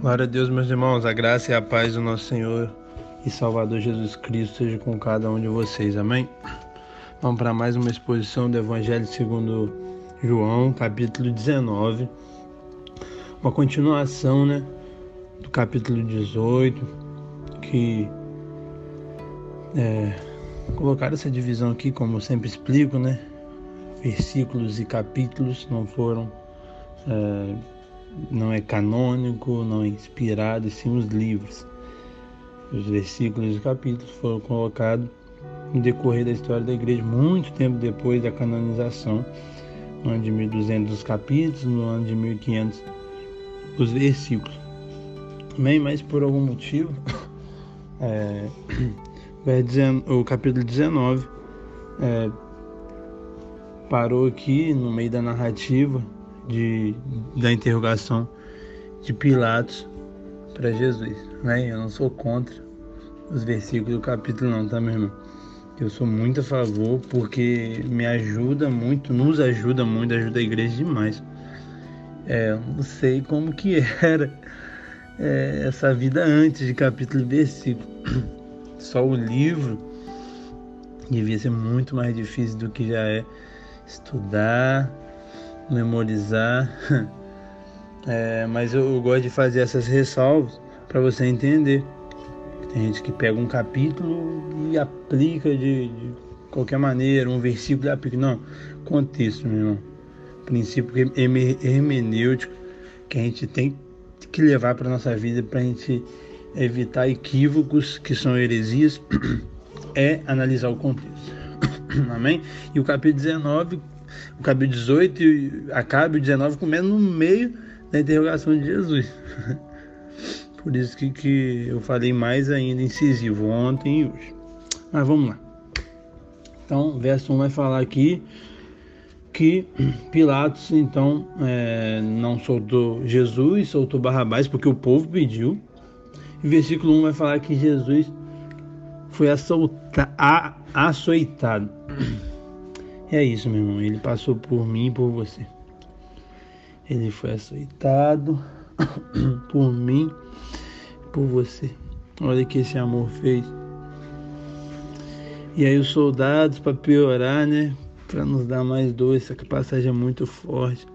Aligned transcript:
Glória 0.00 0.22
a 0.22 0.28
Deus, 0.28 0.48
meus 0.48 0.70
irmãos, 0.70 1.04
a 1.04 1.12
graça 1.12 1.50
e 1.50 1.54
a 1.56 1.60
paz 1.60 1.94
do 1.94 2.00
nosso 2.00 2.26
Senhor 2.26 2.70
e 3.26 3.30
Salvador 3.30 3.80
Jesus 3.80 4.14
Cristo 4.14 4.58
seja 4.58 4.78
com 4.78 4.96
cada 4.96 5.28
um 5.28 5.40
de 5.40 5.48
vocês, 5.48 5.96
amém? 5.96 6.28
Vamos 7.20 7.36
para 7.36 7.52
mais 7.52 7.74
uma 7.74 7.90
exposição 7.90 8.48
do 8.48 8.56
Evangelho 8.56 9.04
segundo 9.08 9.74
João, 10.22 10.72
capítulo 10.72 11.32
19, 11.32 12.08
uma 13.42 13.50
continuação, 13.50 14.46
né, 14.46 14.62
do 15.40 15.50
capítulo 15.50 16.04
18, 16.04 16.86
que 17.60 18.08
é, 19.76 20.14
colocar 20.76 21.12
essa 21.12 21.28
divisão 21.28 21.72
aqui, 21.72 21.90
como 21.90 22.20
sempre 22.20 22.46
explico, 22.46 23.00
né, 23.00 23.18
versículos 24.00 24.78
e 24.78 24.84
capítulos 24.84 25.66
não 25.68 25.84
foram 25.84 26.30
é, 27.08 27.77
não 28.30 28.52
é 28.52 28.60
canônico, 28.60 29.64
não 29.64 29.82
é 29.82 29.88
inspirado, 29.88 30.66
e 30.66 30.70
sim 30.70 30.96
os 30.96 31.06
livros. 31.06 31.66
Os 32.72 32.86
versículos 32.86 33.56
e 33.56 33.60
capítulos 33.60 34.10
foram 34.16 34.40
colocados 34.40 35.08
no 35.72 35.80
decorrer 35.80 36.24
da 36.24 36.32
história 36.32 36.64
da 36.64 36.72
igreja, 36.72 37.02
muito 37.02 37.52
tempo 37.52 37.78
depois 37.78 38.22
da 38.22 38.30
canonização, 38.30 39.24
no 40.02 40.10
ano 40.10 40.22
de 40.22 40.30
1200 40.30 40.92
os 40.92 41.02
capítulos, 41.02 41.64
no 41.64 41.82
ano 41.82 42.04
de 42.04 42.14
1500 42.14 42.82
os 43.78 43.90
versículos. 43.92 44.58
Amém? 45.56 45.80
Mas 45.80 46.02
por 46.02 46.22
algum 46.22 46.40
motivo, 46.40 46.92
é, 48.00 48.48
o 50.12 50.24
capítulo 50.24 50.64
19 50.64 51.26
é, 52.00 52.30
parou 53.88 54.26
aqui 54.26 54.74
no 54.74 54.92
meio 54.92 55.10
da 55.10 55.22
narrativa 55.22 56.02
de, 56.48 56.94
da 57.36 57.52
interrogação 57.52 58.28
de 59.02 59.12
Pilatos 59.12 59.88
para 60.54 60.72
Jesus. 60.72 61.16
Né? 61.44 61.70
Eu 61.70 61.78
não 61.78 61.88
sou 61.88 62.10
contra 62.10 62.54
os 63.30 63.44
versículos 63.44 63.94
do 63.94 64.00
capítulo, 64.00 64.50
não, 64.50 64.66
tá, 64.66 64.80
meu 64.80 64.94
irmão? 64.94 65.12
Eu 65.80 65.88
sou 65.88 66.06
muito 66.06 66.40
a 66.40 66.42
favor 66.42 66.98
porque 67.08 67.84
me 67.86 68.04
ajuda 68.04 68.68
muito, 68.68 69.12
nos 69.12 69.38
ajuda 69.38 69.84
muito, 69.84 70.12
ajuda 70.12 70.40
a 70.40 70.42
igreja 70.42 70.76
demais. 70.76 71.22
É, 72.26 72.50
eu 72.50 72.60
não 72.60 72.82
sei 72.82 73.22
como 73.22 73.52
que 73.52 73.76
era 74.02 74.32
é, 75.20 75.64
essa 75.68 75.94
vida 75.94 76.24
antes 76.24 76.66
de 76.66 76.74
capítulo 76.74 77.22
e 77.22 77.26
versículo. 77.26 77.86
Só 78.78 79.06
o 79.06 79.14
livro 79.14 79.78
devia 81.08 81.38
ser 81.38 81.50
muito 81.50 81.94
mais 81.94 82.14
difícil 82.14 82.58
do 82.58 82.70
que 82.70 82.88
já 82.88 83.00
é 83.00 83.24
estudar, 83.86 84.90
memorizar, 85.70 86.70
é, 88.06 88.46
mas 88.46 88.74
eu, 88.74 89.00
gosto 89.00 89.22
de 89.22 89.30
fazer 89.30 89.60
essas 89.60 89.86
ressalvas 89.86 90.60
para 90.88 91.00
você 91.00 91.26
entender. 91.26 91.84
Tem 92.72 92.86
gente 92.86 93.02
que 93.02 93.12
pega 93.12 93.38
um 93.38 93.46
capítulo 93.46 94.70
e 94.70 94.78
aplica 94.78 95.50
de, 95.50 95.88
de 95.88 96.12
qualquer 96.50 96.78
maneira, 96.78 97.28
um 97.28 97.40
versículo 97.40 97.88
e 97.88 97.90
aplica. 97.90 98.16
Não, 98.16 98.40
contexto, 98.84 99.46
meu 99.46 99.58
irmão. 99.58 99.78
Princípio 100.44 101.12
hermenêutico 101.16 102.54
que 103.08 103.18
a 103.18 103.22
gente 103.22 103.46
tem 103.46 103.76
que 104.32 104.42
levar 104.42 104.74
para 104.74 104.88
nossa 104.88 105.16
vida 105.16 105.42
para 105.42 105.60
a 105.60 105.62
gente 105.62 106.02
evitar 106.54 107.08
equívocos 107.08 107.98
que 107.98 108.14
são 108.14 108.36
heresias 108.36 109.00
é 109.94 110.20
analisar 110.26 110.68
o 110.68 110.76
contexto. 110.76 111.32
Amém? 112.10 112.42
E 112.74 112.80
o 112.80 112.84
capítulo 112.84 113.22
19 113.22 113.80
o 114.38 114.42
capítulo 114.42 114.72
18 114.72 115.22
e 115.22 115.66
acaba 115.72 116.16
o 116.16 116.20
19 116.20 116.56
comendo 116.56 116.88
no 116.88 116.98
meio 116.98 117.52
da 117.90 118.00
interrogação 118.00 118.58
de 118.58 118.64
Jesus. 118.64 119.12
Por 120.62 120.74
isso 120.74 120.96
que, 120.96 121.10
que 121.10 121.66
eu 121.68 121.80
falei 121.80 122.12
mais 122.12 122.50
ainda 122.50 122.82
incisivo 122.82 123.46
ontem 123.46 124.02
e 124.02 124.04
hoje. 124.06 124.34
Mas 124.92 125.06
vamos 125.06 125.30
lá. 125.30 125.38
Então, 126.64 126.98
verso 126.98 127.32
1 127.32 127.38
vai 127.38 127.50
falar 127.50 127.80
aqui 127.80 128.22
que 129.32 129.66
Pilatos 130.10 130.70
então 130.70 131.28
é, 131.40 132.00
não 132.02 132.38
soltou 132.40 133.06
Jesus, 133.06 133.68
soltou 133.68 134.00
Barrabás 134.00 134.48
porque 134.48 134.68
o 134.68 134.74
povo 134.74 135.08
pediu. 135.08 135.58
E 136.42 136.48
versículo 136.48 136.92
1 136.98 137.02
vai 137.02 137.12
falar 137.12 137.40
que 137.40 137.54
Jesus 137.54 138.12
foi 139.10 139.28
açoitado. 140.74 141.70
É 143.10 143.24
isso, 143.24 143.48
meu 143.48 143.60
irmão. 143.60 143.80
Ele 143.80 143.98
passou 143.98 144.36
por 144.36 144.66
mim 144.66 144.86
e 144.86 144.90
por 144.90 145.10
você. 145.10 145.46
Ele 146.88 147.10
foi 147.10 147.32
açoitado 147.32 148.42
por 149.50 149.72
mim 149.72 150.10
e 151.06 151.08
por 151.12 151.26
você. 151.26 151.70
Olha 152.20 152.44
que 152.44 152.58
esse 152.58 152.76
amor 152.76 153.08
fez. 153.08 153.44
E 155.56 155.64
aí 155.64 155.78
os 155.78 155.88
soldados, 155.88 156.58
para 156.58 156.74
piorar, 156.74 157.46
né? 157.46 157.74
Para 158.06 158.24
nos 158.24 158.46
dar 158.46 158.62
mais 158.62 158.92
dor, 158.92 159.16
essa 159.16 159.34
passagem 159.34 159.88
é 159.88 159.92
muito 159.92 160.26
forte. 160.26 160.86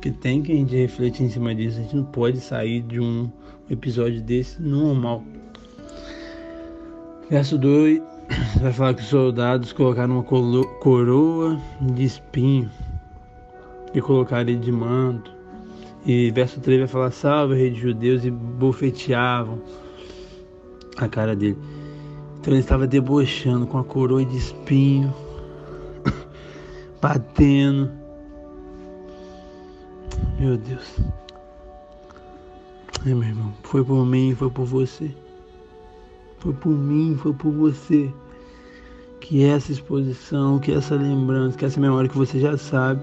Que 0.00 0.12
tem 0.12 0.42
que 0.42 0.52
a 0.52 0.54
gente 0.54 0.76
refletir 0.76 1.24
em 1.24 1.30
cima 1.30 1.54
disso. 1.54 1.78
A 1.78 1.82
gente 1.82 1.96
não 1.96 2.04
pode 2.04 2.40
sair 2.40 2.82
de 2.82 3.00
um 3.00 3.30
episódio 3.68 4.22
desse 4.22 4.62
normal. 4.62 5.24
Verso 7.28 7.58
2 7.58 8.17
vai 8.60 8.72
falar 8.72 8.94
que 8.94 9.02
os 9.02 9.08
soldados 9.08 9.72
colocaram 9.72 10.14
uma 10.14 10.22
coroa 10.22 11.60
de 11.80 12.04
espinho 12.04 12.70
e 13.94 14.00
colocaram 14.00 14.48
ele 14.48 14.58
de 14.58 14.72
manto. 14.72 15.32
E 16.04 16.30
verso 16.30 16.60
3 16.60 16.80
vai 16.80 16.88
falar: 16.88 17.10
Salve, 17.10 17.54
rei 17.54 17.70
de 17.70 17.80
judeus, 17.80 18.24
e 18.24 18.30
bofeteavam 18.30 19.60
a 20.96 21.08
cara 21.08 21.34
dele. 21.34 21.58
Então 22.40 22.52
ele 22.52 22.60
estava 22.60 22.86
debochando 22.86 23.66
com 23.66 23.78
a 23.78 23.84
coroa 23.84 24.24
de 24.24 24.36
espinho, 24.36 25.12
batendo. 27.00 27.90
Meu 30.38 30.56
Deus. 30.56 30.96
É, 33.06 33.14
meu 33.14 33.28
irmão, 33.28 33.52
foi 33.62 33.84
por 33.84 34.04
mim, 34.04 34.34
foi 34.34 34.50
por 34.50 34.64
você. 34.64 35.14
Foi 36.40 36.52
por 36.52 36.70
mim, 36.70 37.16
foi 37.20 37.32
por 37.32 37.52
você. 37.52 38.12
Que 39.20 39.44
essa 39.44 39.72
exposição, 39.72 40.58
que 40.58 40.72
essa 40.72 40.94
lembrança, 40.94 41.58
que 41.58 41.64
essa 41.64 41.80
memória 41.80 42.08
que 42.08 42.16
você 42.16 42.38
já 42.38 42.56
sabe, 42.56 43.02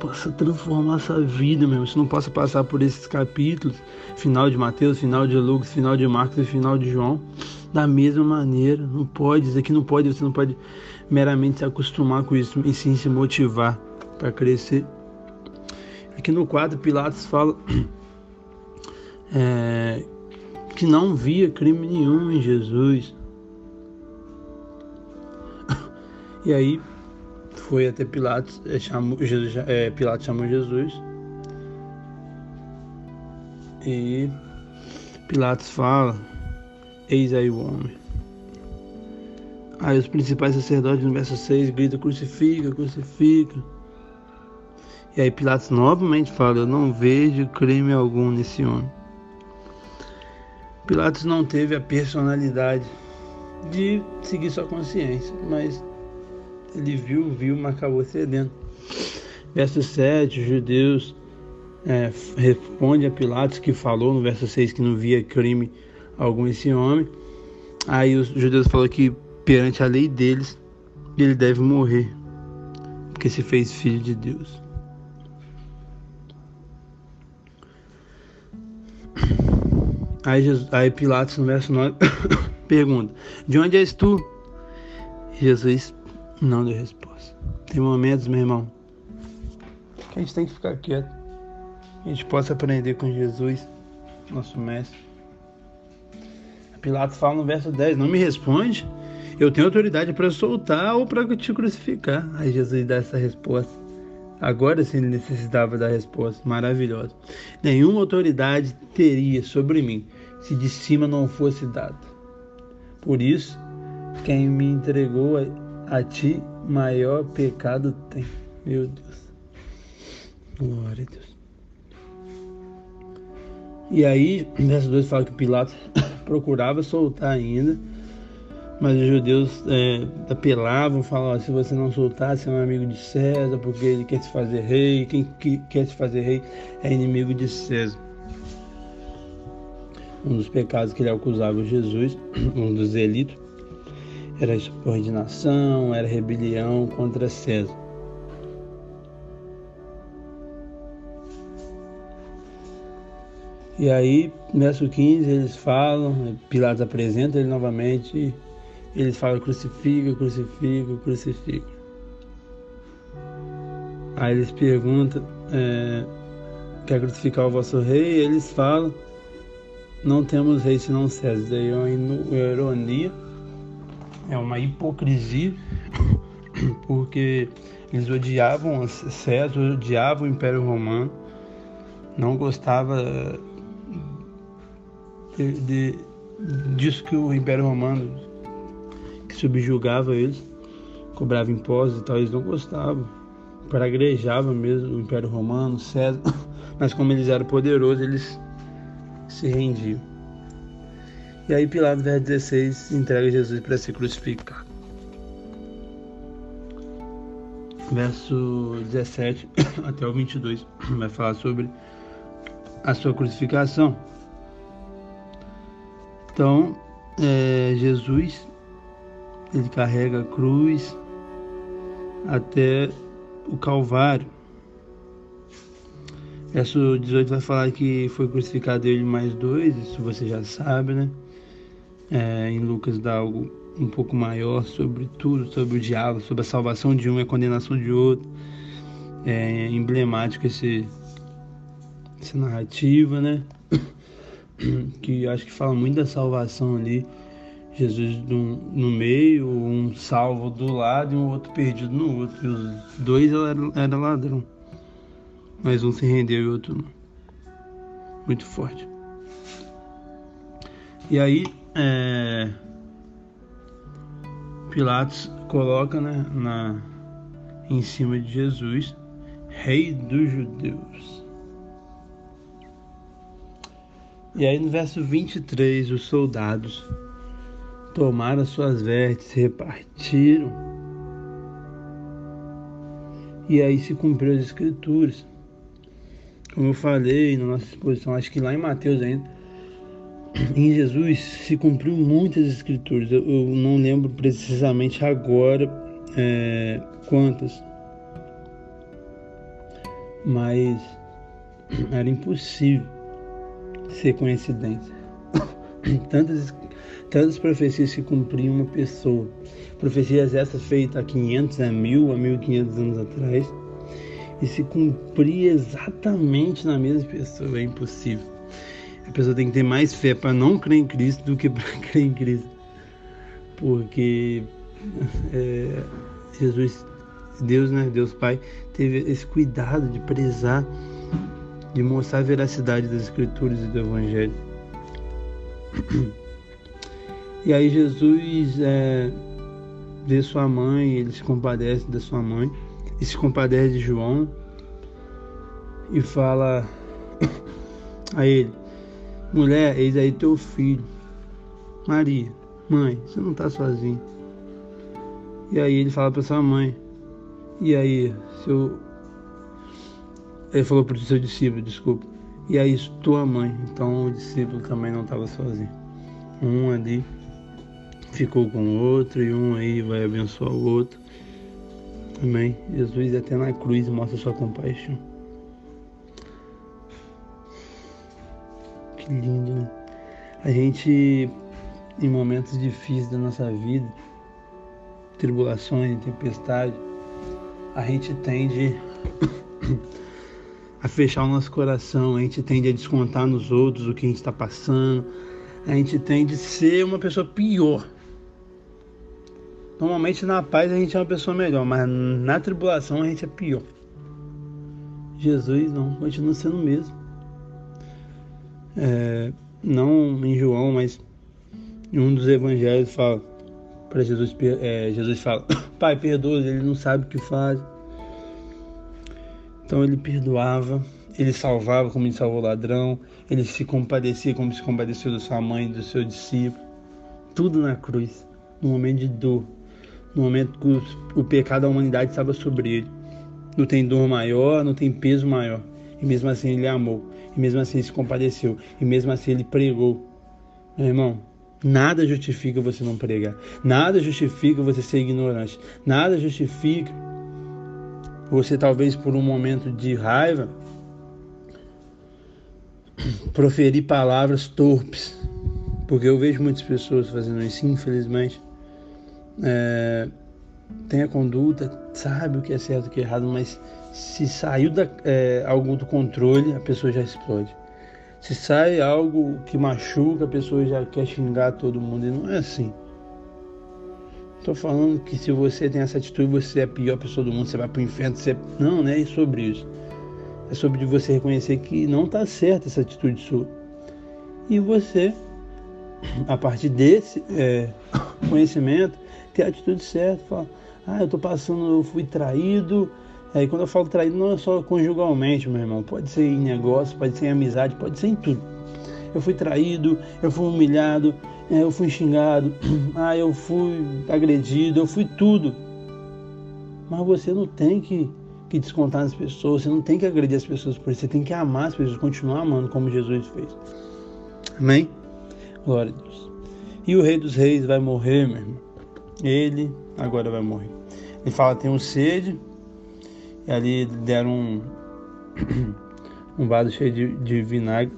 possa 0.00 0.32
transformar 0.32 0.96
a 0.96 0.98
sua 0.98 1.20
vida 1.20 1.66
mesmo. 1.66 1.86
Você 1.86 1.98
não 1.98 2.06
possa 2.06 2.30
passar 2.30 2.64
por 2.64 2.82
esses 2.82 3.06
capítulos, 3.06 3.76
final 4.16 4.50
de 4.50 4.56
Mateus, 4.56 4.98
final 4.98 5.26
de 5.26 5.36
Lucas, 5.36 5.72
final 5.72 5.96
de 5.96 6.06
Marcos 6.06 6.38
e 6.38 6.44
final 6.44 6.76
de 6.76 6.90
João, 6.90 7.20
da 7.72 7.86
mesma 7.86 8.24
maneira. 8.24 8.86
Não 8.86 9.06
pode, 9.06 9.48
isso 9.48 9.58
aqui 9.58 9.72
não 9.72 9.84
pode, 9.84 10.12
você 10.12 10.24
não 10.24 10.32
pode 10.32 10.56
meramente 11.10 11.58
se 11.58 11.64
acostumar 11.64 12.24
com 12.24 12.36
isso 12.36 12.60
e 12.64 12.72
sim 12.72 12.96
se 12.96 13.08
motivar 13.08 13.78
para 14.18 14.32
crescer. 14.32 14.84
Aqui 16.16 16.32
no 16.32 16.46
quadro, 16.46 16.78
Pilatos 16.78 17.24
fala 17.26 17.56
é, 19.34 20.04
que 20.80 20.86
não 20.86 21.14
via 21.14 21.50
crime 21.50 21.86
nenhum 21.86 22.32
em 22.32 22.40
Jesus. 22.40 23.14
E 26.42 26.54
aí 26.54 26.80
foi 27.54 27.86
até 27.86 28.02
Pilatos, 28.02 28.62
é, 28.64 28.78
chamou, 28.78 29.18
Jesus, 29.18 29.54
é, 29.68 29.90
Pilatos 29.90 30.24
chamou 30.24 30.48
Jesus. 30.48 30.90
E 33.84 34.30
Pilatos 35.28 35.68
fala, 35.68 36.16
eis 37.10 37.34
aí 37.34 37.50
o 37.50 37.58
homem. 37.58 37.94
Aí 39.80 39.98
os 39.98 40.08
principais 40.08 40.54
sacerdotes 40.54 41.04
no 41.04 41.12
verso 41.12 41.36
6 41.36 41.68
gritam, 41.68 42.00
crucifica, 42.00 42.74
crucifica. 42.74 43.62
E 45.14 45.20
aí 45.20 45.30
Pilatos 45.30 45.68
novamente 45.68 46.32
fala, 46.32 46.60
eu 46.60 46.66
não 46.66 46.90
vejo 46.90 47.46
crime 47.48 47.92
algum 47.92 48.30
nesse 48.30 48.64
homem. 48.64 48.99
Pilatos 50.90 51.24
não 51.24 51.44
teve 51.44 51.76
a 51.76 51.80
personalidade 51.80 52.84
de 53.70 54.02
seguir 54.22 54.50
sua 54.50 54.64
consciência, 54.64 55.32
mas 55.48 55.80
ele 56.74 56.96
viu, 56.96 57.30
viu, 57.30 57.56
mas 57.56 57.76
acabou 57.76 58.04
cedendo. 58.04 58.50
Verso 59.54 59.84
7, 59.84 60.40
os 60.40 60.46
judeus 60.48 61.14
é, 61.86 62.10
responde 62.36 63.06
a 63.06 63.10
Pilatos 63.12 63.60
que 63.60 63.72
falou 63.72 64.12
no 64.12 64.20
verso 64.20 64.48
6 64.48 64.72
que 64.72 64.82
não 64.82 64.96
via 64.96 65.22
crime 65.22 65.70
algum 66.18 66.48
esse 66.48 66.72
homem. 66.74 67.06
Aí 67.86 68.16
os 68.16 68.26
judeus 68.26 68.66
falam 68.66 68.88
que 68.88 69.12
perante 69.44 69.84
a 69.84 69.86
lei 69.86 70.08
deles 70.08 70.58
ele 71.16 71.36
deve 71.36 71.60
morrer, 71.60 72.12
porque 73.12 73.30
se 73.30 73.44
fez 73.44 73.72
filho 73.72 74.00
de 74.00 74.16
Deus. 74.16 74.59
Aí, 80.24 80.42
Jesus, 80.42 80.68
aí 80.72 80.90
Pilatos, 80.90 81.38
no 81.38 81.46
verso 81.46 81.72
9, 81.72 81.94
pergunta: 82.68 83.12
De 83.48 83.58
onde 83.58 83.76
és 83.76 83.92
tu? 83.92 84.20
Jesus 85.40 85.94
não 86.42 86.64
deu 86.64 86.76
resposta. 86.76 87.34
Tem 87.66 87.80
momentos, 87.80 88.28
meu 88.28 88.40
irmão, 88.40 88.70
que 90.12 90.18
a 90.18 90.22
gente 90.22 90.34
tem 90.34 90.46
que 90.46 90.52
ficar 90.52 90.76
quieto. 90.76 91.08
A 92.04 92.08
gente 92.08 92.24
possa 92.26 92.52
aprender 92.52 92.94
com 92.94 93.12
Jesus 93.12 93.66
nosso 94.30 94.58
mestre. 94.58 94.98
Pilatos 96.80 97.16
fala 97.16 97.36
no 97.36 97.44
verso 97.44 97.70
10: 97.70 97.96
Não 97.96 98.08
me 98.08 98.18
responde, 98.18 98.86
eu 99.38 99.50
tenho 99.50 99.66
autoridade 99.66 100.12
para 100.12 100.30
soltar 100.30 100.96
ou 100.96 101.06
para 101.06 101.36
te 101.36 101.52
crucificar. 101.52 102.28
Aí 102.34 102.52
Jesus 102.52 102.86
dá 102.86 102.96
essa 102.96 103.16
resposta. 103.16 103.72
Agora 104.40 104.82
sim 104.84 105.00
necessitava 105.00 105.76
da 105.76 105.88
resposta 105.88 106.48
maravilhosa. 106.48 107.14
Nenhuma 107.62 108.00
autoridade 108.00 108.74
teria 108.94 109.42
sobre 109.42 109.82
mim 109.82 110.06
se 110.40 110.54
de 110.54 110.68
cima 110.68 111.06
não 111.06 111.28
fosse 111.28 111.66
dada. 111.66 111.98
Por 113.00 113.20
isso, 113.20 113.58
quem 114.24 114.48
me 114.48 114.64
entregou 114.64 115.36
a, 115.36 115.96
a 115.98 116.02
ti, 116.02 116.42
maior 116.68 117.24
pecado 117.24 117.92
tem. 118.08 118.24
Meu 118.64 118.86
Deus. 118.86 119.20
Glória 120.58 121.06
a 121.08 121.12
Deus. 121.12 121.36
E 123.90 124.04
aí, 124.04 124.46
verso 124.56 124.88
2 124.88 125.08
fala 125.08 125.24
que 125.24 125.32
Pilatos 125.32 125.74
procurava 126.24 126.82
soltar 126.82 127.32
ainda, 127.32 127.78
mas 128.80 128.96
os 128.96 129.06
judeus 129.06 129.62
é, 129.68 130.06
apelavam, 130.32 131.02
falavam: 131.02 131.38
se 131.38 131.50
você 131.50 131.74
não 131.74 131.92
soltar, 131.92 132.36
você 132.36 132.48
é 132.48 132.52
um 132.52 132.62
amigo 132.62 132.86
de 132.86 132.96
César, 132.96 133.58
porque 133.58 133.84
ele 133.84 134.04
quer 134.04 134.22
se 134.22 134.32
fazer 134.32 134.60
rei. 134.60 135.04
Quem 135.04 135.24
quer 135.68 135.86
se 135.86 135.94
fazer 135.94 136.22
rei 136.22 136.42
é 136.82 136.92
inimigo 136.92 137.34
de 137.34 137.46
César. 137.46 137.98
Um 140.24 140.36
dos 140.36 140.48
pecados 140.48 140.94
que 140.94 141.02
ele 141.02 141.10
acusava 141.10 141.62
Jesus, 141.62 142.16
um 142.56 142.74
dos 142.74 142.92
delitos, 142.92 143.36
era 144.40 144.58
subordinação, 144.58 145.94
era 145.94 146.08
rebelião 146.08 146.86
contra 146.86 147.28
César. 147.28 147.74
E 153.78 153.90
aí, 153.90 154.30
verso 154.52 154.86
15, 154.88 155.30
eles 155.30 155.56
falam, 155.56 156.36
Pilatos 156.50 156.82
apresenta 156.82 157.38
ele 157.38 157.48
novamente, 157.48 158.34
eles 158.94 159.16
falam 159.16 159.40
crucifica, 159.40 160.14
crucifica, 160.14 160.96
crucifica. 161.04 161.66
Aí 164.16 164.34
eles 164.34 164.50
perguntam, 164.50 165.24
é, 165.52 166.04
quer 166.86 167.00
crucificar 167.00 167.46
o 167.46 167.50
vosso 167.50 167.80
rei? 167.80 168.18
E 168.18 168.24
eles 168.24 168.52
falam, 168.52 168.92
não 170.04 170.24
temos 170.24 170.62
rei 170.62 170.78
senão 170.78 171.08
César. 171.08 171.50
Daí 171.50 171.70
é 171.70 171.74
uma 171.74 171.88
ironia, 172.36 173.12
é 174.28 174.36
uma 174.36 174.58
hipocrisia, 174.58 175.54
porque 176.86 177.48
eles 177.92 178.08
odiavam 178.10 178.86
César, 178.88 179.58
odiavam 179.58 180.28
o 180.28 180.30
Império 180.30 180.64
Romano, 180.64 181.10
não 182.18 182.36
gostava 182.36 183.38
de, 185.36 185.52
de, 185.60 185.98
disso 186.76 187.04
que 187.04 187.16
o 187.16 187.32
Império 187.32 187.64
Romano 187.64 188.29
subjugava 189.40 190.14
eles, 190.14 190.42
cobrava 191.14 191.50
impostos 191.50 192.00
e 192.00 192.04
tal, 192.04 192.16
eles 192.18 192.30
não 192.30 192.42
gostavam. 192.42 193.08
Pragrejava 193.68 194.52
mesmo 194.52 194.96
o 194.96 195.00
Império 195.00 195.28
Romano, 195.28 195.78
César, 195.78 196.20
mas 196.78 196.92
como 196.92 197.12
eles 197.12 197.28
eram 197.28 197.46
poderosos, 197.46 198.02
eles 198.02 198.40
se 199.28 199.48
rendiam. 199.48 200.00
E 201.48 201.54
aí 201.54 201.66
Pilatos, 201.66 202.04
verso 202.04 202.26
16, 202.26 202.92
entrega 202.92 203.30
Jesus 203.30 203.60
para 203.60 203.76
ser 203.76 203.92
crucificado. 203.92 204.68
Verso 207.92 208.76
17 208.84 209.48
até 209.84 210.06
o 210.06 210.12
22 210.12 210.64
vai 210.96 211.08
falar 211.08 211.34
sobre 211.34 211.68
a 212.84 212.94
sua 212.94 213.12
crucificação. 213.12 213.96
Então, 216.32 216.76
é, 217.20 217.74
Jesus, 217.76 218.46
ele 219.54 219.68
carrega 219.68 220.20
a 220.20 220.24
cruz 220.24 220.96
até 222.26 222.90
o 223.46 223.56
Calvário. 223.56 224.26
Verso 226.52 226.98
18 226.98 227.28
vai 227.28 227.40
falar 227.40 227.70
que 227.70 228.08
foi 228.08 228.26
crucificado 228.28 228.86
ele 228.86 229.04
mais 229.04 229.32
dois, 229.34 229.76
isso 229.76 230.02
você 230.02 230.26
já 230.26 230.42
sabe, 230.42 230.94
né? 230.94 231.08
É, 232.10 232.50
em 232.50 232.58
Lucas 232.58 232.98
dá 232.98 233.18
algo 233.18 233.50
um 233.78 233.86
pouco 233.86 234.16
maior 234.16 234.64
sobre 234.64 235.08
tudo, 235.18 235.46
sobre 235.52 235.78
o 235.78 235.80
diabo, 235.80 236.20
sobre 236.20 236.40
a 236.40 236.44
salvação 236.44 236.94
de 236.94 237.08
um 237.08 237.20
e 237.20 237.22
a 237.22 237.26
condenação 237.26 237.78
de 237.78 237.92
outro. 237.92 238.28
É 239.24 239.68
emblemático 239.68 240.46
esse, 240.46 240.88
essa 242.20 242.36
narrativa, 242.36 243.20
né? 243.20 243.42
que 245.00 245.26
acho 245.28 245.46
que 245.46 245.52
fala 245.52 245.74
muito 245.74 245.96
da 245.96 246.06
salvação 246.06 246.76
ali. 246.76 247.06
Jesus 247.74 248.16
no, 248.28 248.56
no 248.56 248.90
meio, 248.90 249.48
um 249.48 249.94
salvo 249.94 250.50
do 250.50 250.72
lado 250.72 251.14
e 251.14 251.16
um 251.16 251.30
outro 251.30 251.52
perdido 251.52 251.92
no 251.92 252.20
outro. 252.20 252.36
E 252.44 252.48
os 252.48 252.98
dois 252.98 253.32
eram, 253.32 253.72
eram 253.74 254.00
ladrão. 254.00 254.44
Mas 255.62 255.84
um 255.84 255.92
se 255.92 256.06
rendeu 256.06 256.42
e 256.42 256.46
o 256.46 256.52
outro 256.52 256.74
não. 256.74 256.84
Muito 258.26 258.44
forte. 258.44 258.86
E 261.10 261.18
aí, 261.18 261.44
é, 261.74 262.50
Pilatos 264.70 265.30
coloca 265.48 266.00
né, 266.00 266.24
na, 266.32 266.80
em 267.68 267.82
cima 267.82 268.18
de 268.18 268.30
Jesus, 268.30 268.96
Rei 269.48 269.92
dos 269.92 270.30
Judeus. 270.30 271.24
E 274.36 274.46
aí 274.46 274.58
no 274.60 274.70
verso 274.70 275.02
23, 275.02 275.90
os 275.90 276.02
soldados 276.02 276.84
tomaram 277.94 278.44
suas 278.44 278.82
vestes, 278.82 279.32
repartiram. 279.32 280.52
E 283.48 283.60
aí 283.60 283.78
se 283.78 283.94
cumpriu 283.94 284.32
as 284.32 284.40
escrituras. 284.40 285.26
Como 286.54 286.68
eu 286.68 286.74
falei 286.74 287.36
na 287.36 287.44
nossa 287.46 287.64
exposição, 287.64 288.14
acho 288.14 288.30
que 288.30 288.40
lá 288.40 288.54
em 288.54 288.56
Mateus 288.56 289.02
ainda, 289.02 289.28
em 290.56 290.72
Jesus 290.72 291.20
se 291.20 291.56
cumpriu 291.56 291.96
muitas 291.96 292.46
escrituras. 292.46 293.10
Eu, 293.10 293.28
eu 293.28 293.46
não 293.56 293.76
lembro 293.76 294.08
precisamente 294.10 295.04
agora 295.04 295.68
é, 296.16 296.80
quantas. 297.06 297.62
Mas 300.24 300.80
era 301.92 302.08
impossível 302.08 302.86
ser 303.90 304.14
coincidência. 304.14 304.94
Tantas, 306.10 306.54
tantas 307.10 307.38
profecias 307.38 307.90
se 307.90 308.02
cumpriam 308.02 308.54
uma 308.54 308.64
pessoa. 308.66 309.28
Profecias 309.78 310.34
essas 310.34 310.62
feitas 310.62 310.96
há 310.96 311.02
500, 311.02 311.60
a 311.60 311.72
1000, 311.72 312.12
a 312.12 312.16
1500 312.16 312.78
anos 312.78 312.98
atrás. 312.98 313.46
E 314.40 314.46
se 314.46 314.62
cumprir 314.64 315.52
exatamente 315.52 316.66
na 316.66 316.78
mesma 316.78 317.08
pessoa. 317.10 317.58
É 317.58 317.62
impossível. 317.62 318.24
A 319.06 319.10
pessoa 319.10 319.34
tem 319.34 319.46
que 319.46 319.52
ter 319.52 319.62
mais 319.62 319.92
fé 319.92 320.14
para 320.14 320.32
não 320.32 320.58
crer 320.58 320.78
em 320.78 320.86
Cristo 320.86 321.24
do 321.24 321.36
que 321.36 321.50
para 321.50 321.62
crer 321.90 322.04
em 322.04 322.14
Cristo. 322.14 322.48
Porque 323.56 324.42
é, 325.34 325.82
Jesus, 326.38 326.86
Deus, 327.42 327.70
né? 327.70 327.90
Deus 327.92 328.14
Pai, 328.14 328.40
teve 328.72 328.98
esse 329.10 329.26
cuidado 329.26 329.88
de 329.88 329.98
prezar 330.00 330.64
de 331.74 331.82
mostrar 331.82 332.20
a 332.20 332.22
veracidade 332.22 332.88
das 332.88 333.02
Escrituras 333.02 333.60
e 333.60 333.66
do 333.66 333.78
Evangelho. 333.78 334.34
E 337.44 337.52
aí 337.52 337.70
Jesus 337.70 338.60
é, 338.60 339.10
vê 340.06 340.22
sua 340.22 340.46
mãe, 340.46 340.98
ele 340.98 341.12
se 341.12 341.22
compadece 341.22 341.90
da 341.90 341.98
sua 341.98 342.20
mãe, 342.20 342.50
e 343.00 343.04
se 343.04 343.16
compadece 343.16 343.74
de 343.74 343.80
João 343.80 344.28
e 345.90 346.00
fala 346.00 346.66
a 348.14 348.26
ele: 348.26 348.52
Mulher, 349.32 349.78
eis 349.78 349.96
aí 349.96 350.12
teu 350.12 350.36
filho. 350.36 350.84
Maria, 351.88 352.30
mãe, 352.68 352.98
você 353.06 353.20
não 353.20 353.32
está 353.32 353.48
sozinha. 353.48 354.00
E 355.50 355.58
aí 355.58 355.74
ele 355.74 355.90
fala 355.90 356.10
para 356.10 356.22
sua 356.22 356.42
mãe: 356.42 356.76
E 357.60 357.74
aí, 357.74 358.14
seu 358.44 358.78
ele 360.52 360.64
falou 360.64 360.84
para 360.84 360.96
o 360.96 361.00
seu 361.00 361.18
discípulo, 361.18 361.62
desculpa. 361.62 362.04
E 362.48 362.58
aí, 362.58 362.76
tua 363.02 363.24
mãe. 363.24 363.56
Então 363.70 364.06
o 364.06 364.10
discípulo 364.10 364.60
também 364.60 364.92
não 364.92 365.02
estava 365.02 365.26
sozinho. 365.26 365.70
Um 366.42 366.70
ali 366.70 367.04
ficou 368.12 368.48
com 368.50 368.58
o 368.58 368.80
outro 368.80 369.22
e 369.22 369.32
um 369.32 369.54
aí 369.54 369.82
vai 369.82 370.04
abençoar 370.04 370.52
o 370.52 370.64
outro. 370.64 370.98
Amém. 372.22 372.56
Jesus 372.74 373.14
até 373.14 373.36
na 373.36 373.52
cruz 373.52 373.88
mostra 373.88 374.18
sua 374.18 374.34
compaixão. 374.34 374.98
Que 378.96 379.12
lindo, 379.12 379.52
né? 379.52 379.70
A 380.44 380.50
gente, 380.50 381.30
em 382.00 382.08
momentos 382.08 382.58
difíceis 382.58 383.08
da 383.08 383.18
nossa 383.18 383.50
vida, 383.50 383.86
tribulações, 385.18 385.98
tempestade, 386.04 386.74
a 387.74 387.82
gente 387.82 388.12
tende 388.14 388.74
a 390.82 390.88
fechar 390.88 391.24
o 391.24 391.28
nosso 391.28 391.50
coração, 391.50 392.16
a 392.16 392.20
gente 392.20 392.42
tende 392.42 392.68
a 392.68 392.72
descontar 392.72 393.26
nos 393.26 393.50
outros 393.50 393.86
o 393.86 393.94
que 393.94 394.06
a 394.06 394.08
gente 394.08 394.16
está 394.16 394.32
passando, 394.32 395.06
a 395.66 395.72
gente 395.72 395.98
tende 395.98 396.34
a 396.34 396.38
ser 396.38 396.84
uma 396.84 396.98
pessoa 396.98 397.24
pior. 397.24 397.86
Normalmente 399.80 400.26
na 400.26 400.42
paz 400.42 400.70
a 400.70 400.76
gente 400.76 400.94
é 400.94 401.00
uma 401.00 401.06
pessoa 401.06 401.34
melhor, 401.34 401.64
mas 401.64 401.88
na 401.88 402.38
tribulação 402.38 403.00
a 403.00 403.06
gente 403.06 403.24
é 403.24 403.28
pior. 403.28 403.62
Jesus 405.16 405.72
não, 405.72 405.94
continua 405.94 406.34
sendo 406.34 406.56
o 406.56 406.62
mesmo. 406.62 406.94
É, 408.76 409.32
não 409.64 410.22
em 410.24 410.38
João, 410.38 410.72
mas 410.72 411.00
em 411.90 411.98
um 411.98 412.14
dos 412.14 412.28
evangelhos 412.28 412.94
fala 412.94 413.22
para 413.88 414.02
Jesus, 414.02 414.36
é, 414.60 414.92
Jesus 414.92 415.20
fala, 415.20 415.46
Pai, 415.80 415.96
perdoa, 415.96 416.40
ele 416.40 416.62
não 416.62 416.74
sabe 416.74 417.06
o 417.06 417.08
que 417.08 417.18
faz. 417.18 417.58
Então 419.64 419.82
ele 419.82 419.96
perdoava, 419.96 420.84
ele 421.18 421.32
salvava 421.32 421.88
como 421.88 422.06
ele 422.06 422.12
salvou 422.12 422.40
o 422.40 422.42
ladrão, 422.42 422.98
ele 423.30 423.44
se 423.44 423.64
compadecia 423.64 424.34
como 424.34 424.52
se 424.52 424.62
compadeceu 424.62 425.10
da 425.10 425.20
sua 425.20 425.40
mãe 425.40 425.72
do 425.72 425.82
seu 425.82 426.04
discípulo. 426.04 426.62
Tudo 427.34 427.62
na 427.62 427.76
cruz, 427.76 428.26
no 428.60 428.68
momento 428.68 428.98
de 428.98 429.08
dor, 429.08 429.44
no 430.14 430.22
momento 430.22 430.58
que 430.58 431.18
o 431.18 431.24
pecado 431.24 431.62
da 431.62 431.68
humanidade 431.68 432.10
estava 432.10 432.32
sobre 432.32 432.76
ele. 432.78 432.86
Não 433.56 433.66
tem 433.66 433.86
dor 433.86 434.08
maior, 434.08 434.64
não 434.64 434.74
tem 434.74 434.90
peso 434.92 435.26
maior. 435.26 435.60
E 436.00 436.06
mesmo 436.06 436.28
assim 436.28 436.50
ele 436.50 436.66
amou, 436.66 437.04
e 437.36 437.40
mesmo 437.40 437.60
assim 437.60 437.78
ele 437.78 437.86
se 437.86 437.92
compadeceu, 437.92 438.56
e 438.80 438.84
mesmo 438.84 439.12
assim 439.12 439.32
ele 439.32 439.44
pregou. 439.44 440.08
Meu 440.78 440.88
irmão, 440.88 441.20
nada 441.62 442.06
justifica 442.06 442.60
você 442.60 442.82
não 442.82 442.96
pregar, 442.96 443.34
nada 443.62 444.00
justifica 444.00 444.62
você 444.62 444.80
ser 444.80 445.00
ignorante, 445.00 445.58
nada 445.84 446.18
justifica 446.18 446.90
você 448.30 448.56
talvez 448.56 448.96
por 448.96 449.14
um 449.14 449.20
momento 449.20 449.70
de 449.70 449.94
raiva 449.94 450.48
proferir 453.34 453.82
palavras 453.82 454.48
torpes, 454.48 455.18
porque 455.86 456.06
eu 456.08 456.18
vejo 456.18 456.42
muitas 456.42 456.62
pessoas 456.62 457.10
fazendo 457.10 457.42
isso, 457.42 457.66
infelizmente 457.66 458.40
é, 459.42 460.08
tem 460.88 461.02
a 461.02 461.08
conduta, 461.08 461.70
sabe 461.92 462.38
o 462.38 462.42
que 462.42 462.52
é 462.52 462.58
certo 462.58 462.86
e 462.86 462.88
o 462.88 462.90
que 462.90 463.00
é 463.00 463.02
errado, 463.04 463.26
mas 463.26 463.60
se 463.92 464.28
saiu 464.28 464.70
da, 464.70 464.88
é, 465.04 465.44
algo 465.46 465.76
do 465.76 465.86
controle, 465.86 466.54
a 466.54 466.60
pessoa 466.60 466.92
já 466.92 467.00
explode. 467.00 467.54
Se 468.20 468.34
sai 468.34 468.80
algo 468.80 469.38
que 469.46 469.56
machuca, 469.56 470.24
a 470.24 470.28
pessoa 470.28 470.64
já 470.66 470.84
quer 470.84 471.06
xingar 471.06 471.52
todo 471.52 471.80
mundo. 471.80 472.06
E 472.06 472.10
não 472.10 472.30
é 472.30 472.38
assim. 472.38 472.72
Estou 474.38 474.54
falando 474.54 475.00
que 475.00 475.16
se 475.16 475.32
você 475.32 475.68
tem 475.68 475.80
essa 475.80 475.98
atitude, 475.98 476.30
você 476.30 476.60
é 476.60 476.62
a 476.64 476.68
pior 476.68 476.98
pessoa 476.98 477.24
do 477.24 477.32
mundo, 477.32 477.46
você 477.46 477.56
vai 477.56 477.68
para 477.68 477.80
o 477.80 477.82
inferno. 477.82 478.16
Você... 478.16 478.36
Não, 478.58 478.82
não 478.82 478.90
é 478.90 479.04
sobre 479.06 479.42
isso. 479.42 479.66
É 480.50 480.54
sobre 480.54 480.84
você 480.84 481.14
reconhecer 481.14 481.58
que 481.58 481.86
não 481.86 482.04
está 482.04 482.26
certa 482.26 482.68
essa 482.68 482.82
atitude 482.82 483.20
sua. 483.22 483.48
E 484.50 484.58
você, 484.58 485.14
a 486.28 486.36
partir 486.36 486.68
desse 486.68 487.24
é, 487.30 487.70
conhecimento, 488.28 488.98
ter 489.34 489.44
a 489.44 489.48
atitude 489.48 489.82
certa, 489.82 490.24
falar, 490.24 490.46
ah, 490.86 491.02
eu 491.02 491.08
tô 491.08 491.18
passando, 491.18 491.78
eu 491.78 491.82
fui 491.82 492.04
traído. 492.04 492.90
Aí 493.32 493.46
quando 493.46 493.62
eu 493.62 493.66
falo 493.66 493.88
traído 493.88 494.16
não 494.16 494.32
é 494.32 494.36
só 494.36 494.62
conjugalmente, 494.62 495.48
meu 495.48 495.60
irmão, 495.60 495.82
pode 495.82 496.10
ser 496.10 496.26
em 496.26 496.38
negócio, 496.38 496.96
pode 496.98 497.16
ser 497.16 497.26
em 497.26 497.30
amizade, 497.30 497.76
pode 497.76 497.98
ser 497.98 498.08
em 498.08 498.16
tudo. 498.16 498.40
Eu 499.14 499.20
fui 499.20 499.34
traído, 499.34 499.98
eu 500.22 500.30
fui 500.30 500.46
humilhado, 500.46 501.14
é, 501.50 501.62
eu 501.62 501.70
fui 501.70 501.88
xingado, 501.88 502.52
ah, 502.94 503.16
eu 503.16 503.32
fui 503.32 504.04
agredido, 504.08 504.80
eu 504.80 504.86
fui 504.86 505.04
tudo. 505.04 505.54
Mas 506.88 507.06
você 507.06 507.32
não 507.32 507.46
tem 507.46 507.80
que, 507.80 508.10
que 508.48 508.58
descontar 508.58 509.02
nas 509.02 509.14
pessoas, 509.14 509.62
você 509.62 509.68
não 509.68 509.80
tem 509.80 509.96
que 509.96 510.06
agredir 510.06 510.36
as 510.36 510.44
pessoas 510.44 510.76
por 510.76 510.90
isso, 510.90 511.02
você 511.02 511.08
tem 511.08 511.22
que 511.22 511.32
amar 511.32 511.68
as 511.68 511.76
pessoas, 511.76 511.98
continuar 511.98 512.40
amando 512.40 512.68
como 512.68 512.90
Jesus 512.90 513.28
fez. 513.28 513.48
Amém? 514.58 514.88
Glória 515.64 515.94
a 515.96 516.02
Deus. 516.02 516.28
E 516.84 516.96
o 516.96 517.02
Rei 517.02 517.16
dos 517.16 517.36
Reis 517.36 517.64
vai 517.64 517.78
morrer, 517.78 518.26
meu 518.26 518.38
irmão 518.38 518.69
ele 519.22 519.70
agora 519.96 520.30
vai 520.30 520.40
morrer. 520.40 520.70
Ele 521.22 521.30
fala: 521.30 521.54
Tenho 521.54 521.78
sede. 521.78 522.38
E 523.46 523.52
ali 523.52 523.86
deram 523.86 524.30
um, 524.30 524.62
um 526.38 526.46
vaso 526.46 526.70
cheio 526.70 526.92
de, 526.92 527.12
de 527.18 527.42
vinagre. 527.42 527.92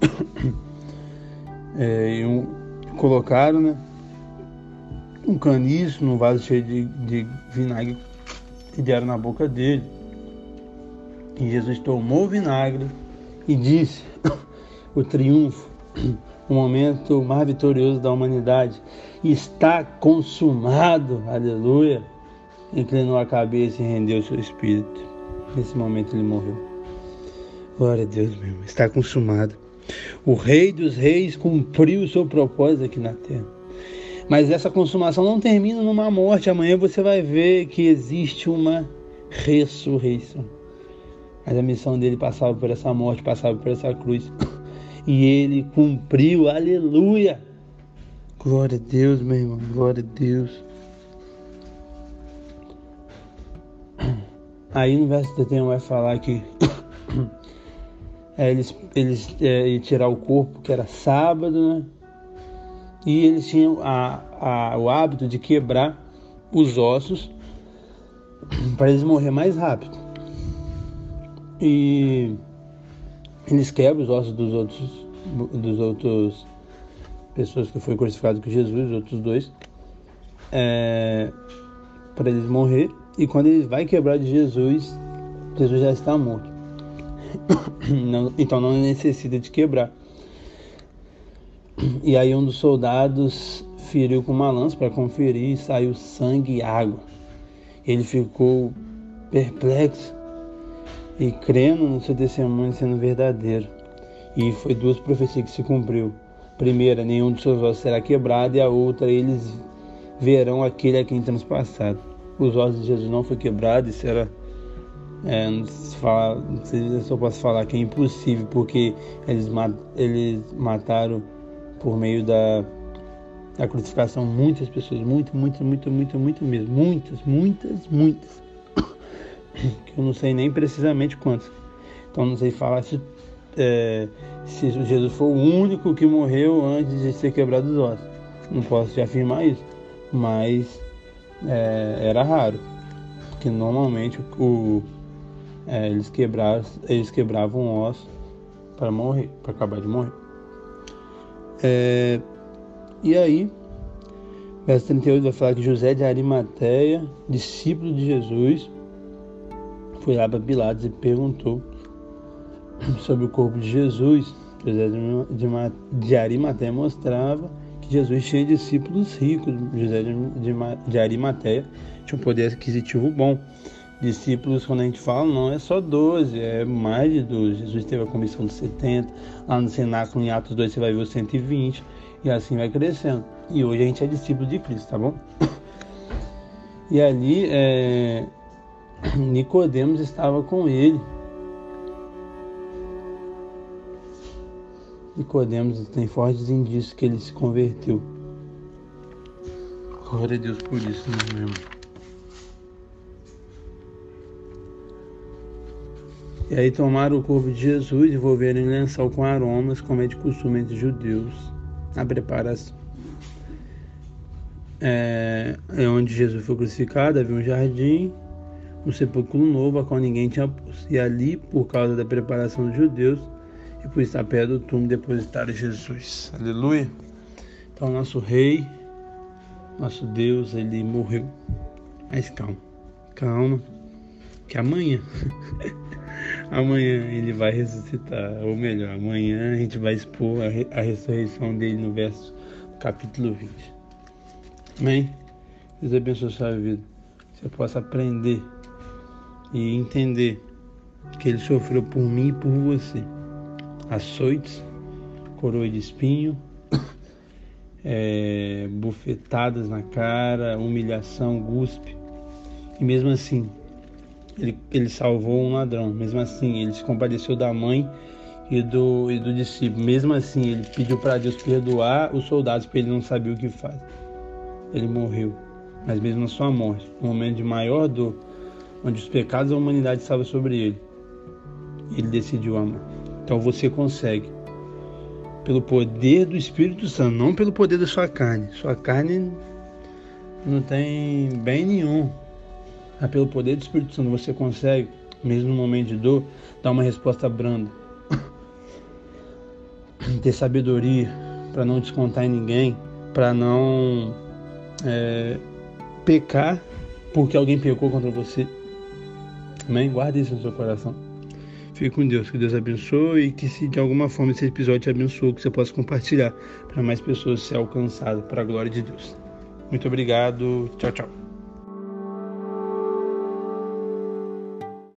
é, 1.78 2.20
e 2.20 2.24
um, 2.24 2.46
colocaram, 2.96 3.60
né? 3.60 3.76
Um 5.26 5.38
caniço 5.38 6.04
num 6.04 6.16
vaso 6.16 6.42
cheio 6.42 6.62
de, 6.62 6.84
de 6.84 7.26
vinagre 7.52 7.98
e 8.76 8.82
deram 8.82 9.06
na 9.06 9.18
boca 9.18 9.48
dele. 9.48 9.82
E 11.38 11.50
Jesus 11.50 11.78
tomou 11.80 12.24
o 12.24 12.28
vinagre 12.28 12.86
e 13.46 13.54
disse: 13.54 14.02
O 14.94 15.04
triunfo 15.04 15.68
o 16.48 16.54
momento 16.54 17.22
mais 17.22 17.46
vitorioso 17.46 18.00
da 18.00 18.12
humanidade. 18.12 18.80
Está 19.24 19.84
consumado, 19.84 21.22
aleluia. 21.26 22.02
Inclinou 22.72 23.18
a 23.18 23.26
cabeça 23.26 23.82
e 23.82 23.86
rendeu 23.86 24.22
seu 24.22 24.38
espírito. 24.38 25.00
Nesse 25.56 25.76
momento 25.76 26.14
ele 26.14 26.22
morreu. 26.22 26.56
Glória 27.78 28.04
a 28.04 28.06
Deus, 28.06 28.34
meu 28.36 28.48
irmão. 28.48 28.64
Está 28.64 28.88
consumado. 28.88 29.54
O 30.24 30.34
Rei 30.34 30.72
dos 30.72 30.96
Reis 30.96 31.36
cumpriu 31.36 32.02
o 32.02 32.08
seu 32.08 32.26
propósito 32.26 32.84
aqui 32.84 32.98
na 32.98 33.12
terra. 33.12 33.44
Mas 34.28 34.50
essa 34.50 34.68
consumação 34.68 35.24
não 35.24 35.38
termina 35.38 35.80
numa 35.82 36.10
morte. 36.10 36.50
Amanhã 36.50 36.76
você 36.76 37.02
vai 37.02 37.22
ver 37.22 37.66
que 37.66 37.86
existe 37.86 38.50
uma 38.50 38.88
ressurreição. 39.30 40.44
Mas 41.46 41.56
a 41.56 41.62
missão 41.62 41.96
dele 41.96 42.16
passava 42.16 42.52
por 42.52 42.70
essa 42.70 42.92
morte, 42.92 43.22
passava 43.22 43.56
por 43.56 43.70
essa 43.70 43.94
cruz 43.94 44.30
e 45.06 45.24
ele 45.24 45.62
cumpriu. 45.74 46.48
Aleluia! 46.48 47.40
Glória 48.38 48.78
a 48.78 48.90
Deus, 48.90 49.20
meu 49.20 49.36
irmão, 49.36 49.58
glória 49.72 50.04
a 50.04 50.18
Deus. 50.18 50.50
Aí 54.74 54.96
no 54.96 55.06
verso 55.06 55.34
31 55.36 55.66
vai 55.66 55.80
falar 55.80 56.18
que 56.18 56.42
é, 58.36 58.50
eles, 58.50 58.76
eles 58.94 59.34
é, 59.40 59.78
tirar 59.78 60.08
o 60.08 60.16
corpo, 60.16 60.60
que 60.60 60.70
era 60.70 60.86
sábado, 60.86 61.76
né? 61.76 61.84
E 63.06 63.24
eles 63.24 63.48
tinham 63.48 63.78
a, 63.82 64.22
a, 64.40 64.76
o 64.76 64.90
hábito 64.90 65.26
de 65.28 65.38
quebrar 65.38 65.96
os 66.52 66.76
ossos 66.76 67.30
para 68.76 68.90
eles 68.90 69.02
morrer 69.02 69.30
mais 69.30 69.56
rápido. 69.56 69.96
E 71.60 72.36
eles 73.48 73.70
quebram 73.70 74.02
os 74.02 74.10
ossos 74.10 74.32
dos 74.32 74.52
outros 74.52 75.06
dos 75.52 75.80
outros 75.80 76.46
pessoas 77.34 77.70
que 77.70 77.80
foi 77.80 77.96
crucificado 77.96 78.40
com 78.40 78.48
Jesus, 78.48 78.88
os 78.88 78.92
outros 78.92 79.20
dois, 79.20 79.52
é, 80.50 81.30
para 82.14 82.30
eles 82.30 82.48
morrer. 82.48 82.88
E 83.18 83.26
quando 83.26 83.46
ele 83.46 83.66
vai 83.66 83.84
quebrar 83.84 84.18
de 84.18 84.26
Jesus, 84.26 84.98
Jesus 85.56 85.80
já 85.80 85.92
está 85.92 86.16
morto. 86.16 86.48
Não, 87.88 88.32
então 88.36 88.60
não 88.60 88.72
necessita 88.72 89.38
de 89.38 89.50
quebrar. 89.50 89.92
E 92.02 92.16
aí 92.16 92.34
um 92.34 92.44
dos 92.44 92.56
soldados 92.56 93.64
feriu 93.90 94.22
com 94.22 94.32
uma 94.32 94.50
lança 94.50 94.76
para 94.76 94.90
conferir 94.90 95.52
e 95.52 95.56
saiu 95.56 95.94
sangue 95.94 96.56
e 96.56 96.62
água. 96.62 96.98
Ele 97.86 98.02
ficou 98.02 98.72
perplexo 99.30 100.15
e 101.18 101.30
crendo 101.30 101.84
no 101.84 102.00
seu 102.00 102.14
testemunho 102.14 102.72
sendo 102.72 102.96
verdadeiro. 102.96 103.66
E 104.36 104.52
foi 104.52 104.74
duas 104.74 104.98
profecias 104.98 105.46
que 105.46 105.50
se 105.50 105.62
cumpriu. 105.62 106.12
Primeira, 106.58 107.04
nenhum 107.04 107.32
dos 107.32 107.42
seus 107.42 107.62
ossos 107.62 107.82
será 107.82 108.00
quebrado, 108.00 108.56
e 108.56 108.60
a 108.60 108.68
outra, 108.68 109.10
eles 109.10 109.56
verão 110.20 110.62
aquele 110.62 110.98
a 110.98 111.04
quem 111.04 111.22
temos 111.22 111.44
passado. 111.44 111.98
Os 112.38 112.56
ossos 112.56 112.82
de 112.82 112.86
Jesus 112.88 113.10
não 113.10 113.22
foi 113.22 113.36
quebrado, 113.36 113.88
isso 113.88 114.06
era. 114.06 114.28
É, 115.24 115.50
não, 115.50 115.66
se 115.66 115.96
fala, 115.96 116.40
não 116.40 116.64
sei 116.64 117.00
se 117.00 117.10
eu 117.10 117.18
posso 117.18 117.40
falar 117.40 117.64
que 117.66 117.76
é 117.76 117.80
impossível, 117.80 118.46
porque 118.46 118.94
eles, 119.26 119.48
eles 119.96 120.40
mataram 120.52 121.22
por 121.80 121.96
meio 121.96 122.22
da, 122.22 122.64
da 123.56 123.66
crucificação 123.66 124.24
muitas 124.24 124.68
pessoas, 124.68 125.00
muito, 125.00 125.34
muito, 125.36 125.64
muito, 125.64 125.90
muito, 125.90 126.18
muito 126.18 126.44
mesmo. 126.44 126.74
Muitas, 126.74 127.22
muitas, 127.24 127.86
muitas. 127.88 128.45
Eu 129.96 130.04
não 130.04 130.12
sei 130.12 130.34
nem 130.34 130.50
precisamente 130.50 131.16
quantas. 131.16 131.50
Então 132.10 132.26
não 132.26 132.36
sei 132.36 132.50
falar 132.50 132.82
se 132.82 133.00
é, 133.56 134.06
se 134.44 134.70
Jesus 134.70 135.12
foi 135.12 135.28
o 135.28 135.32
único 135.32 135.94
que 135.94 136.06
morreu 136.06 136.64
antes 136.64 137.00
de 137.00 137.12
ser 137.12 137.32
quebrado 137.32 137.70
os 137.70 137.78
ossos. 137.78 138.06
Não 138.50 138.62
posso 138.62 138.92
te 138.92 139.00
afirmar 139.00 139.44
isso, 139.44 139.64
mas 140.12 140.80
é, 141.46 141.98
era 142.00 142.22
raro, 142.22 142.60
porque 143.30 143.50
normalmente 143.50 144.20
o, 144.38 144.82
é, 145.66 145.88
eles, 145.88 146.08
quebravam, 146.10 146.70
eles 146.88 147.10
quebravam 147.10 147.82
osso 147.82 148.08
para 148.76 148.90
morrer, 148.90 149.28
para 149.42 149.52
acabar 149.52 149.80
de 149.80 149.88
morrer. 149.88 150.12
É, 151.62 152.20
e 153.02 153.16
aí, 153.16 153.50
verso 154.66 154.86
38 154.86 155.22
vai 155.22 155.32
falar 155.32 155.54
que 155.54 155.62
José 155.62 155.94
de 155.94 156.04
Arimateia, 156.04 157.04
discípulo 157.28 157.92
de 157.94 158.06
Jesus, 158.06 158.70
foi 160.06 160.14
lá 160.14 160.28
para 160.28 160.38
Pilatos 160.38 160.84
e 160.84 160.88
perguntou 160.88 161.60
sobre 163.00 163.24
o 163.24 163.28
corpo 163.28 163.58
de 163.58 163.68
Jesus, 163.68 164.32
José 164.64 164.88
de 165.94 166.16
Arimateia 166.16 166.72
mostrava 166.72 167.50
que 167.80 167.92
Jesus 167.92 168.24
tinha 168.24 168.44
discípulos 168.44 169.16
ricos. 169.16 169.52
José 169.74 170.04
de 170.86 170.98
Arimateia 170.98 171.66
tinha 172.06 172.18
um 172.18 172.22
poder 172.22 172.52
aquisitivo 172.52 173.10
bom. 173.10 173.36
Discípulos, 174.00 174.64
quando 174.64 174.80
a 174.80 174.84
gente 174.84 175.00
fala, 175.00 175.26
não 175.26 175.52
é 175.52 175.58
só 175.58 175.80
12, 175.80 176.38
é 176.38 176.64
mais 176.64 177.12
de 177.12 177.22
12. 177.22 177.60
Jesus 177.60 177.84
teve 177.86 178.04
a 178.04 178.06
comissão 178.06 178.46
de 178.46 178.52
70, 178.52 179.12
lá 179.48 179.60
no 179.60 179.68
cenáculo, 179.68 180.24
em 180.24 180.30
Atos 180.30 180.54
2, 180.54 180.70
você 180.70 180.78
vai 180.78 180.92
ver 180.92 181.00
os 181.00 181.08
120, 181.08 181.82
e 182.22 182.30
assim 182.30 182.56
vai 182.56 182.68
crescendo. 182.68 183.24
E 183.50 183.64
hoje 183.64 183.82
a 183.82 183.86
gente 183.86 184.04
é 184.04 184.06
discípulo 184.06 184.46
de 184.46 184.58
Cristo, 184.60 184.88
tá 184.88 184.98
bom? 184.98 185.14
E 186.88 187.00
ali, 187.00 187.46
é... 187.50 188.24
Nicodemos 189.16 190.00
estava 190.00 190.42
com 190.42 190.68
ele. 190.68 191.00
Nicodemos 195.16 195.88
tem 195.88 196.06
fortes 196.06 196.50
indícios 196.50 196.92
que 196.92 197.06
ele 197.06 197.18
se 197.18 197.32
converteu. 197.32 198.02
Glória 200.10 200.36
a 200.36 200.40
Deus 200.40 200.58
por 200.58 200.78
isso, 200.78 201.10
né, 201.10 201.16
meu 201.34 201.42
irmão? 201.42 201.76
E 206.48 206.54
aí 206.54 206.70
tomaram 206.70 207.18
o 207.18 207.22
corpo 207.22 207.50
de 207.50 207.60
Jesus 207.60 208.10
e 208.10 208.14
envolveram 208.14 208.60
em 208.60 208.66
lençol 208.66 209.10
com 209.10 209.24
aromas, 209.24 209.80
como 209.80 210.02
é 210.02 210.06
de 210.06 210.14
costume 210.14 210.60
entre 210.60 210.76
judeus, 210.76 211.34
a 211.96 212.04
preparação. 212.04 212.76
É, 214.80 215.56
é 215.76 215.88
onde 215.88 216.14
Jesus 216.14 216.44
foi 216.44 216.54
crucificado, 216.54 217.18
havia 217.18 217.34
um 217.34 217.42
jardim, 217.42 218.12
um 218.86 218.92
sepulcro 218.92 219.44
novo, 219.44 219.80
a 219.80 219.84
qual 219.84 220.00
ninguém 220.00 220.28
tinha 220.28 220.48
posto. 220.48 220.86
E 220.90 220.98
ali, 220.98 221.36
por 221.36 221.66
causa 221.66 221.96
da 221.96 222.04
preparação 222.04 222.68
dos 222.68 222.76
judeus, 222.76 223.20
e 223.84 223.88
por 223.88 224.02
estar 224.02 224.24
perto 224.24 224.58
do 224.58 224.60
túmulo, 224.60 224.88
depositaram 224.88 225.52
Jesus. 225.52 226.32
Aleluia. 226.38 226.88
Então, 227.74 227.90
nosso 227.90 228.18
rei, 228.18 228.64
nosso 229.78 230.06
Deus, 230.06 230.54
ele 230.54 230.82
morreu. 230.82 231.28
Mas 232.10 232.30
calma, 232.30 232.56
calma, 233.14 233.60
que 234.48 234.56
amanhã 234.56 235.00
Amanhã 236.50 237.04
ele 237.10 237.32
vai 237.32 237.50
ressuscitar, 237.50 238.42
ou 238.42 238.56
melhor, 238.56 238.94
amanhã 238.94 239.52
a 239.52 239.56
gente 239.56 239.78
vai 239.78 239.94
expor 239.94 240.38
a, 240.42 240.78
a 240.78 240.82
ressurreição 240.82 241.56
dele 241.56 241.76
no 241.76 241.92
verso 241.92 242.34
capítulo 242.80 243.34
20. 243.34 243.50
Amém? 244.80 245.12
Deus 245.80 245.94
abençoe 245.94 246.28
a 246.28 246.30
sua 246.30 246.56
vida. 246.56 246.82
Que 247.34 247.40
você 247.40 247.48
possa 247.48 247.78
aprender 247.80 248.42
e 249.52 249.74
entender 249.74 250.42
que 251.18 251.28
ele 251.28 251.38
sofreu 251.38 251.82
por 251.82 252.02
mim 252.02 252.28
e 252.28 252.32
por 252.32 252.50
você. 252.50 253.02
Açoites, 253.88 254.62
coroa 255.36 255.68
de 255.68 255.78
espinho, 255.78 256.36
é, 257.84 258.66
bufetadas 258.70 259.68
na 259.68 259.82
cara, 259.82 260.58
humilhação, 260.58 261.40
guspe. 261.40 261.96
E 262.80 262.84
mesmo 262.84 263.10
assim, 263.10 263.48
ele, 264.38 264.58
ele 264.70 264.88
salvou 264.88 265.44
um 265.44 265.54
ladrão. 265.54 265.90
Mesmo 265.92 266.20
assim, 266.20 266.62
ele 266.62 266.72
se 266.72 266.84
compadeceu 266.84 267.36
da 267.36 267.52
mãe 267.52 267.88
e 268.50 268.62
do, 268.62 269.10
e 269.10 269.18
do 269.18 269.32
discípulo. 269.32 269.84
Mesmo 269.84 270.12
assim, 270.12 270.50
ele 270.50 270.66
pediu 270.74 270.98
para 270.98 271.18
Deus 271.18 271.40
perdoar 271.42 272.14
os 272.14 272.24
soldados, 272.24 272.66
porque 272.66 272.78
ele 272.78 272.90
não 272.90 273.00
sabia 273.00 273.32
o 273.32 273.36
que 273.36 273.48
faz. 273.48 273.80
Ele 274.74 274.88
morreu. 274.88 275.34
Mas 275.86 276.00
mesmo 276.00 276.22
na 276.22 276.28
sua 276.28 276.50
morte, 276.50 276.90
no 277.00 277.08
momento 277.08 277.36
de 277.36 277.44
maior 277.44 277.86
dor, 277.86 278.16
onde 278.86 279.02
os 279.02 279.08
pecados 279.08 279.50
da 279.50 279.56
humanidade 279.56 280.00
estavam 280.00 280.24
sobre 280.24 280.56
ele, 280.56 280.80
ele 281.96 282.08
decidiu 282.08 282.56
amar. 282.56 282.80
Então 283.24 283.40
você 283.40 283.68
consegue. 283.68 284.30
Pelo 285.44 285.60
poder 285.60 286.26
do 286.26 286.36
Espírito 286.36 286.88
Santo, 286.88 287.16
não 287.16 287.34
pelo 287.34 287.52
poder 287.52 287.78
da 287.78 287.86
sua 287.86 288.08
carne. 288.08 288.48
Sua 288.52 288.74
carne 288.74 289.30
não 290.44 290.62
tem 290.62 291.28
bem 291.38 291.66
nenhum 291.66 292.10
mas 293.00 293.10
pelo 293.10 293.26
poder 293.26 293.56
do 293.56 293.62
Espírito 293.62 293.94
Santo 293.94 294.10
você 294.10 294.32
consegue, 294.32 294.88
mesmo 295.22 295.50
no 295.50 295.54
momento 295.54 295.88
de 295.88 295.96
dor, 295.96 296.22
dar 296.62 296.70
uma 296.70 296.82
resposta 296.82 297.28
branda. 297.28 297.70
Ter 300.22 300.32
sabedoria 300.32 301.10
para 301.52 301.64
não 301.64 301.80
descontar 301.80 302.24
em 302.24 302.28
ninguém, 302.28 302.76
para 303.12 303.34
não 303.34 304.14
é, 304.84 305.36
pecar 306.04 306.60
porque 307.12 307.36
alguém 307.36 307.58
pecou 307.58 307.90
contra 307.90 308.10
você. 308.10 308.46
Amém? 309.68 309.90
Guarde 309.90 310.20
isso 310.20 310.34
no 310.34 310.42
seu 310.42 310.52
coração. 310.52 310.94
Fique 311.74 311.90
com 311.90 312.06
Deus, 312.08 312.30
que 312.30 312.38
Deus 312.38 312.54
abençoe 312.54 313.26
e 313.26 313.32
que 313.32 313.48
se 313.48 313.68
de 313.68 313.78
alguma 313.78 314.08
forma 314.08 314.32
esse 314.32 314.46
episódio 314.46 314.80
te 314.80 314.90
abençoe, 314.90 315.34
que 315.34 315.42
você 315.42 315.50
possa 315.50 315.74
compartilhar 315.74 316.32
para 316.72 316.82
mais 316.82 317.00
pessoas 317.00 317.42
ser 317.42 317.56
alcançadas 317.56 318.24
para 318.24 318.40
a 318.40 318.44
glória 318.44 318.70
de 318.70 318.80
Deus. 318.80 319.14
Muito 319.70 319.86
obrigado. 319.86 320.70
Tchau, 320.78 320.92
tchau. 320.92 321.25